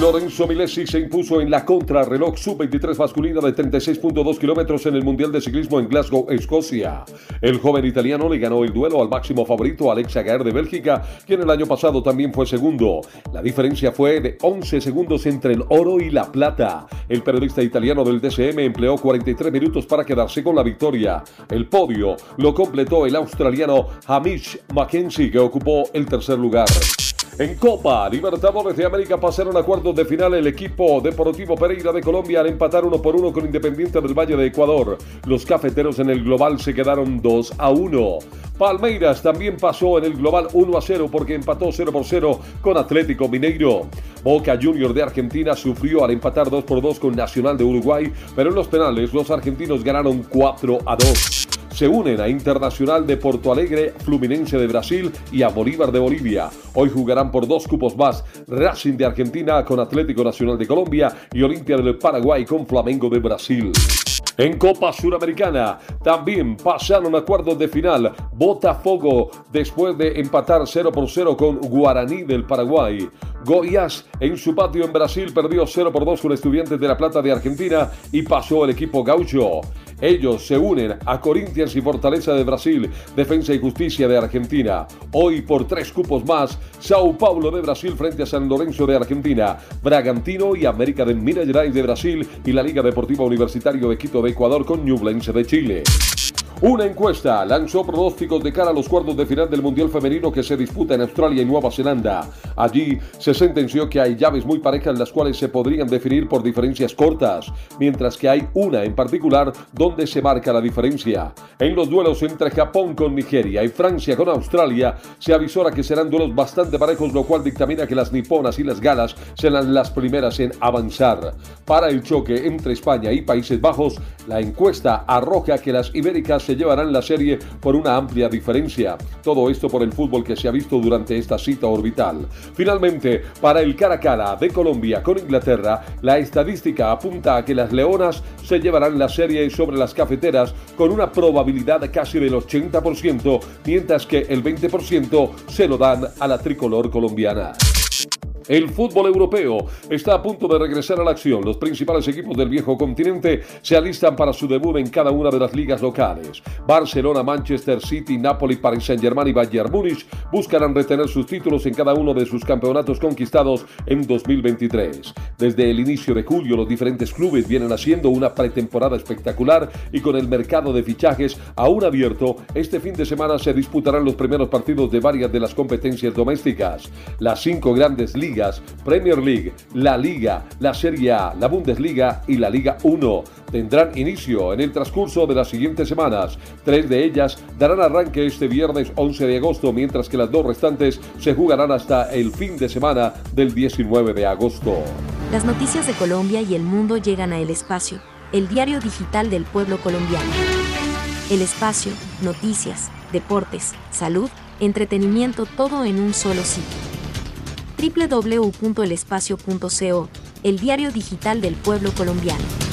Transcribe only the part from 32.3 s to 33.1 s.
al empatar uno